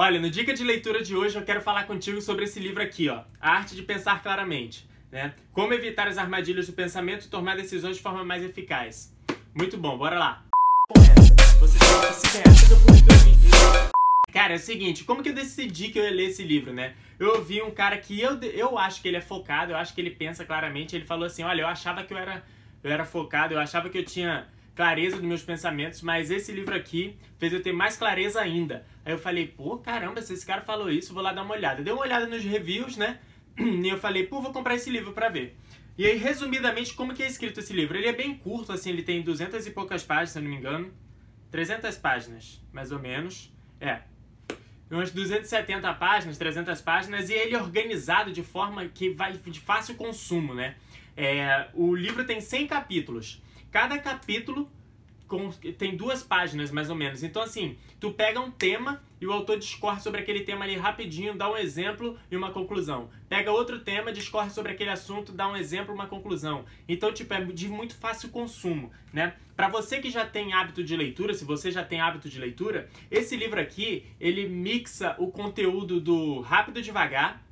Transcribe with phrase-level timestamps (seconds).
[0.00, 3.08] Olha, no dica de leitura de hoje eu quero falar contigo sobre esse livro aqui,
[3.08, 5.34] ó, A Arte de Pensar Claramente, né?
[5.52, 9.12] Como evitar as armadilhas do pensamento e tomar decisões de forma mais eficaz.
[9.52, 10.44] Muito bom, bora lá.
[14.32, 16.94] Cara, é o seguinte, como que eu decidi que eu ia ler esse livro, né?
[17.18, 20.00] Eu ouvi um cara que eu, eu acho que ele é focado, eu acho que
[20.00, 22.44] ele pensa claramente, ele falou assim, olha, eu achava que eu era,
[22.84, 24.46] eu era focado, eu achava que eu tinha
[24.78, 28.86] clareza dos meus pensamentos, mas esse livro aqui fez eu ter mais clareza ainda.
[29.04, 31.82] Aí eu falei, pô, caramba, se esse cara falou isso, vou lá dar uma olhada.
[31.82, 33.18] Dei uma olhada nos reviews, né?
[33.58, 35.56] E eu falei, pô, vou comprar esse livro pra ver.
[35.98, 37.98] E aí, resumidamente, como que é escrito esse livro?
[37.98, 40.56] Ele é bem curto, assim, ele tem duzentas e poucas páginas, se eu não me
[40.56, 40.92] engano.
[41.50, 43.52] 300 páginas, mais ou menos.
[43.80, 44.02] É,
[44.88, 49.96] umas 270 páginas, 300 páginas, e ele é organizado de forma que vai de fácil
[49.96, 50.76] consumo, né?
[51.16, 53.42] É, o livro tem 100 capítulos.
[53.70, 54.70] Cada capítulo
[55.28, 57.22] com, tem duas páginas, mais ou menos.
[57.22, 61.36] Então, assim, tu pega um tema e o autor discorre sobre aquele tema ali rapidinho,
[61.36, 63.10] dá um exemplo e uma conclusão.
[63.28, 66.64] Pega outro tema, discorre sobre aquele assunto, dá um exemplo e uma conclusão.
[66.88, 69.34] Então, tipo, é de muito fácil consumo, né?
[69.54, 72.88] Para você que já tem hábito de leitura, se você já tem hábito de leitura,
[73.10, 77.42] esse livro aqui, ele mixa o conteúdo do Rápido Devagar,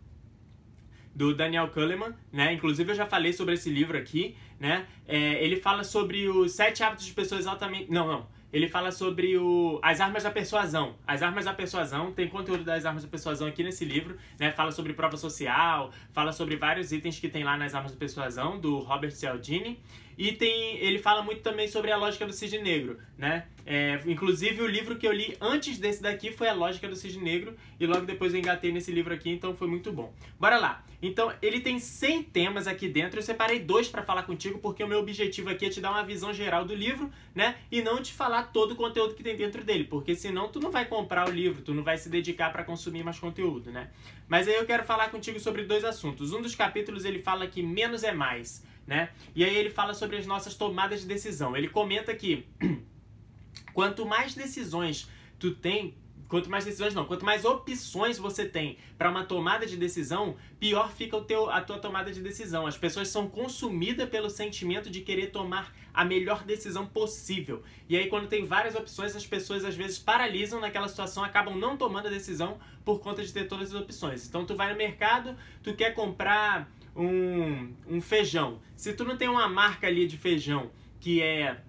[1.16, 2.52] do Daniel Kahneman, né?
[2.52, 4.86] Inclusive eu já falei sobre esse livro aqui, né?
[5.08, 7.90] É, ele fala sobre os sete hábitos de pessoas altamente...
[7.90, 8.26] Não, não.
[8.52, 10.94] Ele fala sobre o, as armas da persuasão.
[11.06, 14.52] As armas da persuasão, tem conteúdo das armas da persuasão aqui nesse livro, né?
[14.52, 18.60] Fala sobre prova social, fala sobre vários itens que tem lá nas armas da persuasão,
[18.60, 19.80] do Robert Cialdini.
[20.18, 23.46] E tem, ele fala muito também sobre a lógica do cisne negro, né?
[23.66, 27.22] É, inclusive o livro que eu li antes desse daqui foi a lógica do cisne
[27.22, 30.14] negro e logo depois eu engatei nesse livro aqui, então foi muito bom.
[30.38, 30.84] Bora lá.
[31.02, 33.18] Então ele tem 100 temas aqui dentro.
[33.18, 36.02] Eu separei dois para falar contigo porque o meu objetivo aqui é te dar uma
[36.02, 37.56] visão geral do livro, né?
[37.70, 40.70] E não te falar todo o conteúdo que tem dentro dele, porque senão tu não
[40.70, 43.90] vai comprar o livro, tu não vai se dedicar para consumir mais conteúdo, né?
[44.28, 46.32] Mas aí eu quero falar contigo sobre dois assuntos.
[46.32, 49.10] Um dos capítulos ele fala que menos é mais né?
[49.34, 51.56] E aí ele fala sobre as nossas tomadas de decisão.
[51.56, 52.46] Ele comenta que
[53.74, 55.08] quanto mais decisões
[55.38, 55.94] tu tem,
[56.28, 60.90] quanto mais decisões não, quanto mais opções você tem para uma tomada de decisão, pior
[60.92, 62.66] fica o teu, a tua tomada de decisão.
[62.66, 67.62] As pessoas são consumidas pelo sentimento de querer tomar a melhor decisão possível.
[67.88, 71.76] E aí quando tem várias opções, as pessoas às vezes paralisam naquela situação, acabam não
[71.76, 74.28] tomando a decisão por conta de ter todas as opções.
[74.28, 78.60] Então tu vai no mercado, tu quer comprar um, um feijão.
[78.76, 81.60] Se tu não tem uma marca ali de feijão que é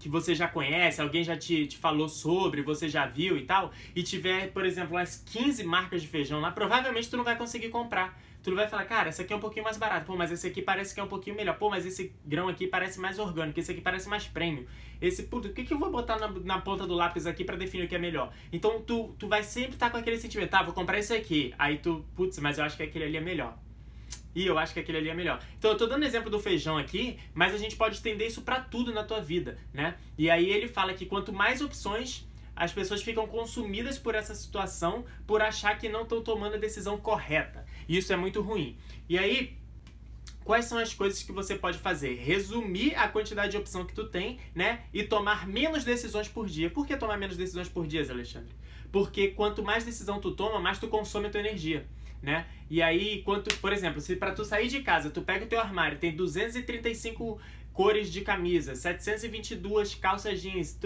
[0.00, 3.70] que você já conhece, alguém já te, te falou sobre, você já viu e tal,
[3.94, 7.68] e tiver, por exemplo, umas 15 marcas de feijão lá, provavelmente tu não vai conseguir
[7.68, 8.18] comprar.
[8.42, 10.46] Tu não vai falar, cara, esse aqui é um pouquinho mais barato, pô, mas esse
[10.46, 13.60] aqui parece que é um pouquinho melhor, pô, mas esse grão aqui parece mais orgânico,
[13.60, 14.66] esse aqui parece mais prêmio.
[15.02, 17.56] Esse, puto, o que, que eu vou botar na, na ponta do lápis aqui para
[17.56, 18.32] definir o que é melhor?
[18.50, 21.54] Então tu, tu vai sempre estar tá com aquele sentimento, tá, vou comprar esse aqui.
[21.58, 23.58] Aí tu, putz, mas eu acho que aquele ali é melhor.
[24.34, 25.42] E eu acho que aquele ali é melhor.
[25.58, 28.60] Então eu tô dando exemplo do feijão aqui, mas a gente pode estender isso para
[28.60, 29.96] tudo na tua vida, né?
[30.16, 32.24] E aí ele fala que quanto mais opções,
[32.54, 36.98] as pessoas ficam consumidas por essa situação, por achar que não estão tomando a decisão
[36.98, 37.64] correta.
[37.88, 38.76] E isso é muito ruim.
[39.08, 39.56] E aí,
[40.44, 42.14] quais são as coisas que você pode fazer?
[42.16, 44.84] Resumir a quantidade de opção que tu tem, né?
[44.92, 46.70] E tomar menos decisões por dia.
[46.70, 48.54] Por que tomar menos decisões por dia, Alexandre?
[48.92, 51.86] Porque quanto mais decisão tu toma, mais tu consome a tua energia
[52.22, 52.46] né?
[52.68, 55.60] E aí, quanto, por exemplo, se para tu sair de casa, tu pega o teu
[55.60, 57.40] armário, tem 235
[57.72, 60.78] cores de camisa, 722 calças jeans,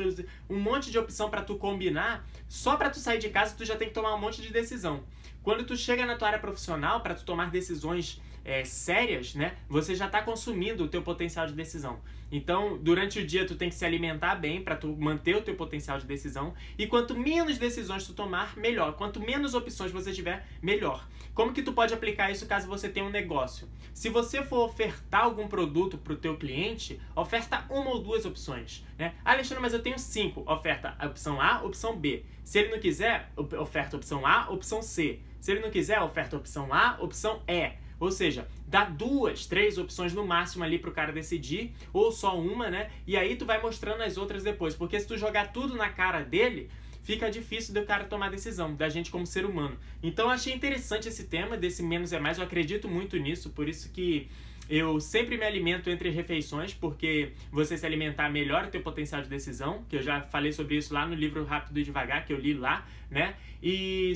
[0.48, 3.76] um monte de opção para tu combinar, só para tu sair de casa tu já
[3.76, 5.02] tem que tomar um monte de decisão.
[5.42, 9.94] Quando tu chega na tua área profissional para tu tomar decisões é, sérias, né, você
[9.94, 12.00] já está consumindo o teu potencial de decisão.
[12.30, 15.54] Então, durante o dia tu tem que se alimentar bem para tu manter o teu
[15.54, 18.94] potencial de decisão e quanto menos decisões tu tomar, melhor.
[18.94, 21.06] Quanto menos opções você tiver, melhor.
[21.32, 23.68] Como que tu pode aplicar isso caso você tenha um negócio?
[23.92, 28.84] Se você for ofertar algum produto para o teu cliente, oferta uma ou duas opções,
[28.98, 29.14] né?
[29.24, 30.42] Alexandre, mas eu tenho cinco.
[30.46, 32.24] Oferta a opção A, opção B.
[32.44, 35.20] Se ele não quiser, oferta opção A, opção C.
[35.40, 37.83] Se ele não quiser, oferta opção A, opção E.
[38.04, 42.68] Ou seja, dá duas, três opções no máximo ali pro cara decidir, ou só uma,
[42.68, 42.90] né?
[43.06, 44.74] E aí tu vai mostrando as outras depois.
[44.74, 46.68] Porque se tu jogar tudo na cara dele,
[47.02, 49.78] fica difícil do cara tomar decisão, da gente como ser humano.
[50.02, 53.90] Então achei interessante esse tema desse menos é mais, eu acredito muito nisso, por isso
[53.90, 54.28] que
[54.68, 59.28] eu sempre me alimento entre refeições, porque você se alimentar melhora o teu potencial de
[59.28, 62.38] decisão, que eu já falei sobre isso lá no livro Rápido e Devagar, que eu
[62.38, 63.36] li lá, né?
[63.62, 64.12] E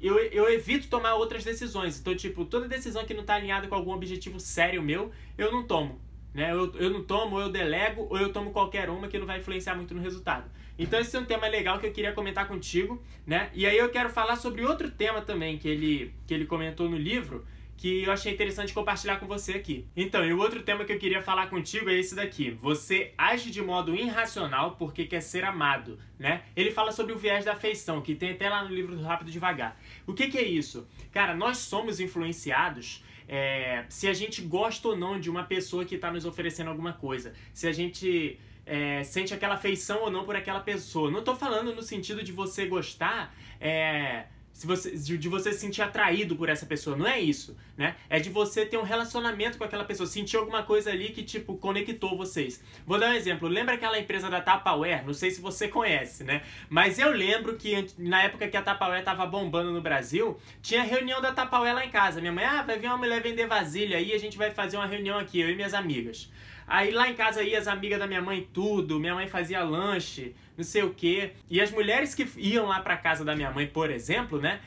[0.00, 2.00] eu, eu evito tomar outras decisões.
[2.00, 5.62] Então, tipo, toda decisão que não está alinhada com algum objetivo sério meu, eu não
[5.62, 6.00] tomo.
[6.32, 6.52] Né?
[6.52, 9.38] Eu, eu não tomo, ou eu delego, ou eu tomo qualquer uma que não vai
[9.38, 10.50] influenciar muito no resultado.
[10.78, 13.50] Então esse é um tema legal que eu queria comentar contigo, né?
[13.52, 16.96] E aí eu quero falar sobre outro tema também que ele, que ele comentou no
[16.96, 17.44] livro,
[17.80, 19.86] que eu achei interessante compartilhar com você aqui.
[19.96, 22.50] Então, e o outro tema que eu queria falar contigo é esse daqui.
[22.50, 26.42] Você age de modo irracional porque quer ser amado, né?
[26.54, 29.30] Ele fala sobre o viés da afeição, que tem até lá no livro do Rápido
[29.30, 29.80] Devagar.
[30.06, 30.86] O que, que é isso?
[31.10, 35.94] Cara, nós somos influenciados é, se a gente gosta ou não de uma pessoa que
[35.94, 37.32] está nos oferecendo alguma coisa.
[37.54, 41.10] Se a gente é, sente aquela afeição ou não por aquela pessoa.
[41.10, 43.34] Não estou falando no sentido de você gostar.
[43.58, 44.26] É,
[44.60, 46.94] se você, de você se sentir atraído por essa pessoa.
[46.94, 47.96] Não é isso, né?
[48.10, 51.56] É de você ter um relacionamento com aquela pessoa, sentir alguma coisa ali que, tipo,
[51.56, 52.62] conectou vocês.
[52.86, 53.48] Vou dar um exemplo.
[53.48, 55.06] Lembra aquela empresa da Tupperware?
[55.06, 56.42] Não sei se você conhece, né?
[56.68, 61.22] Mas eu lembro que na época que a Tupperware tava bombando no Brasil, tinha reunião
[61.22, 62.20] da Tupperware lá em casa.
[62.20, 64.84] Minha mãe, ah, vai vir uma mulher vender vasilha aí, a gente vai fazer uma
[64.84, 66.30] reunião aqui, eu e minhas amigas.
[66.70, 70.36] Aí lá em casa ia as amigas da minha mãe tudo, minha mãe fazia lanche,
[70.56, 71.32] não sei o quê.
[71.50, 74.60] E as mulheres que iam lá para casa da minha mãe, por exemplo, né?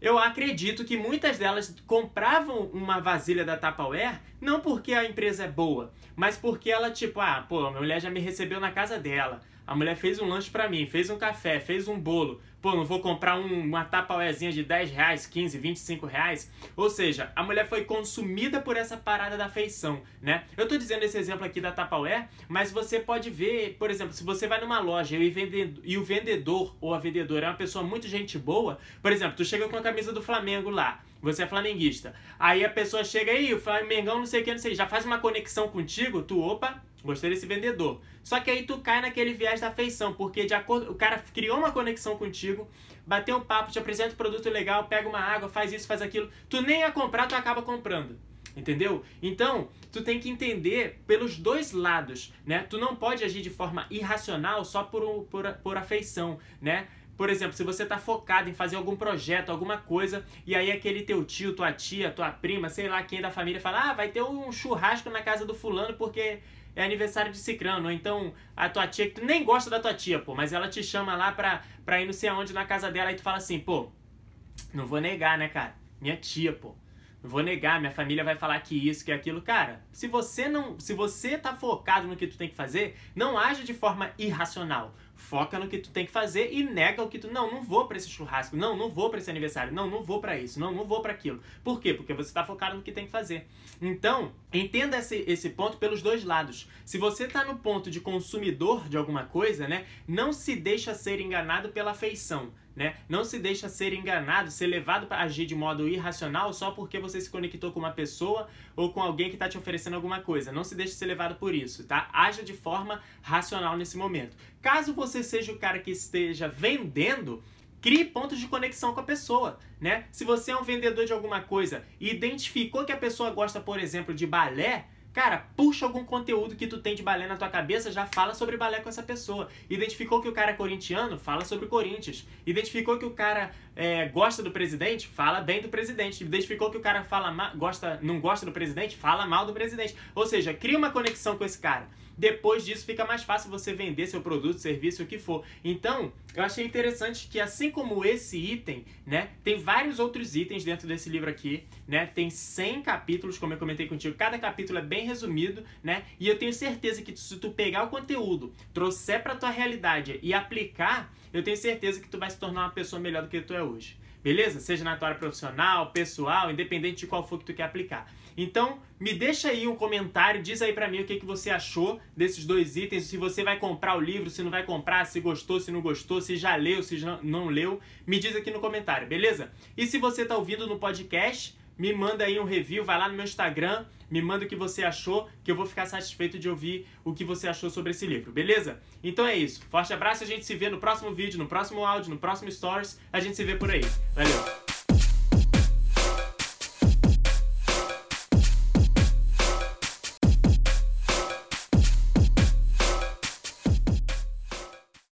[0.00, 5.48] Eu acredito que muitas delas compravam uma vasilha da Tupperware não porque a empresa é
[5.48, 9.40] boa, mas porque ela tipo, ah, pô, a mulher já me recebeu na casa dela.
[9.66, 12.40] A mulher fez um lanche para mim, fez um café, fez um bolo.
[12.60, 16.50] Pô, não vou comprar um, uma tapauezinha de 10 reais, 15, 25 reais.
[16.76, 20.44] Ou seja, a mulher foi consumida por essa parada da feição, né?
[20.56, 24.24] Eu tô dizendo esse exemplo aqui da Tapaué, mas você pode ver, por exemplo, se
[24.24, 28.38] você vai numa loja e o vendedor, ou a vendedora é uma pessoa muito gente
[28.38, 32.14] boa, por exemplo, tu chega com a camisa do Flamengo lá, você é flamenguista.
[32.38, 35.04] Aí a pessoa chega aí, o Flamengão não sei o que, não sei, já faz
[35.04, 38.00] uma conexão contigo, tu, opa, Gostei desse vendedor.
[38.22, 41.58] Só que aí tu cai naquele viés da afeição, porque de acordo, o cara criou
[41.58, 42.66] uma conexão contigo,
[43.06, 46.30] bateu um papo, te apresenta um produto legal, pega uma água, faz isso, faz aquilo.
[46.48, 48.18] Tu nem ia comprar, tu acaba comprando.
[48.56, 49.04] Entendeu?
[49.20, 52.64] Então, tu tem que entender pelos dois lados, né?
[52.70, 56.86] Tu não pode agir de forma irracional só por, por, por afeição, né?
[57.16, 61.02] Por exemplo, se você está focado em fazer algum projeto, alguma coisa, e aí aquele
[61.02, 64.22] teu tio, tua tia, tua prima, sei lá quem da família fala: Ah, vai ter
[64.22, 66.40] um churrasco na casa do fulano porque
[66.74, 69.94] é aniversário de cicrano, ou então a tua tia, que tu nem gosta da tua
[69.94, 72.90] tia, pô, mas ela te chama lá pra, pra ir não sei aonde na casa
[72.90, 73.92] dela e tu fala assim, pô,
[74.72, 75.76] não vou negar, né, cara?
[76.00, 76.74] Minha tia, pô.
[77.22, 79.40] Não vou negar, minha família vai falar que isso, que aquilo.
[79.40, 80.78] Cara, se você não.
[80.78, 84.94] Se você tá focado no que tu tem que fazer, não age de forma irracional
[85.14, 87.86] foca no que tu tem que fazer e nega o que tu não, não vou
[87.86, 90.72] para esse churrasco, não, não vou para esse aniversário, não, não vou para isso, não,
[90.72, 91.40] não vou para aquilo.
[91.62, 91.94] Por quê?
[91.94, 93.46] Porque você está focado no que tem que fazer.
[93.80, 96.68] Então, entenda esse, esse ponto pelos dois lados.
[96.84, 101.20] Se você está no ponto de consumidor de alguma coisa, né, não se deixa ser
[101.20, 102.96] enganado pela afeição né?
[103.08, 107.20] Não se deixa ser enganado, ser levado para agir de modo irracional só porque você
[107.20, 110.50] se conectou com uma pessoa ou com alguém que está te oferecendo alguma coisa.
[110.50, 112.08] Não se deixe ser levado por isso, tá?
[112.12, 114.36] Haja de forma racional nesse momento.
[114.64, 117.42] Caso você seja o cara que esteja vendendo,
[117.82, 120.06] crie pontos de conexão com a pessoa, né?
[120.10, 123.78] Se você é um vendedor de alguma coisa e identificou que a pessoa gosta, por
[123.78, 127.92] exemplo, de balé, Cara, puxa algum conteúdo que tu tem de balé na tua cabeça,
[127.92, 129.48] já fala sobre balé com essa pessoa.
[129.70, 131.16] Identificou que o cara é corintiano?
[131.20, 132.26] Fala sobre Corinthians.
[132.44, 135.06] Identificou que o cara é, gosta do presidente?
[135.06, 136.24] Fala bem do presidente.
[136.24, 138.96] Identificou que o cara fala gosta, não gosta do presidente?
[138.96, 139.94] Fala mal do presidente.
[140.16, 141.88] Ou seja, cria uma conexão com esse cara.
[142.16, 145.44] Depois disso fica mais fácil você vender seu produto, serviço, o que for.
[145.64, 150.86] Então, eu achei interessante que assim como esse item, né, tem vários outros itens dentro
[150.86, 152.06] desse livro aqui, né?
[152.06, 154.14] Tem 100 capítulos, como eu comentei contigo.
[154.16, 156.04] Cada capítulo é bem resumido, né?
[156.18, 160.32] E eu tenho certeza que se tu pegar o conteúdo, trouxer para tua realidade e
[160.32, 163.54] aplicar, eu tenho certeza que tu vai se tornar uma pessoa melhor do que tu
[163.54, 163.96] é hoje.
[164.22, 164.58] Beleza?
[164.58, 168.10] Seja na tua área profissional, pessoal, independente de qual for que tu quer aplicar.
[168.36, 172.00] Então, me deixa aí um comentário, diz aí pra mim o que, que você achou
[172.16, 175.60] desses dois itens, se você vai comprar o livro, se não vai comprar, se gostou,
[175.60, 179.06] se não gostou, se já leu, se já não leu, me diz aqui no comentário,
[179.06, 179.52] beleza?
[179.76, 183.14] E se você tá ouvindo no podcast, me manda aí um review, vai lá no
[183.14, 186.86] meu Instagram, me manda o que você achou, que eu vou ficar satisfeito de ouvir
[187.04, 188.80] o que você achou sobre esse livro, beleza?
[189.02, 189.64] Então é isso.
[189.68, 193.00] Forte abraço, a gente se vê no próximo vídeo, no próximo áudio, no próximo stories.
[193.12, 193.82] A gente se vê por aí.
[194.14, 194.63] Valeu!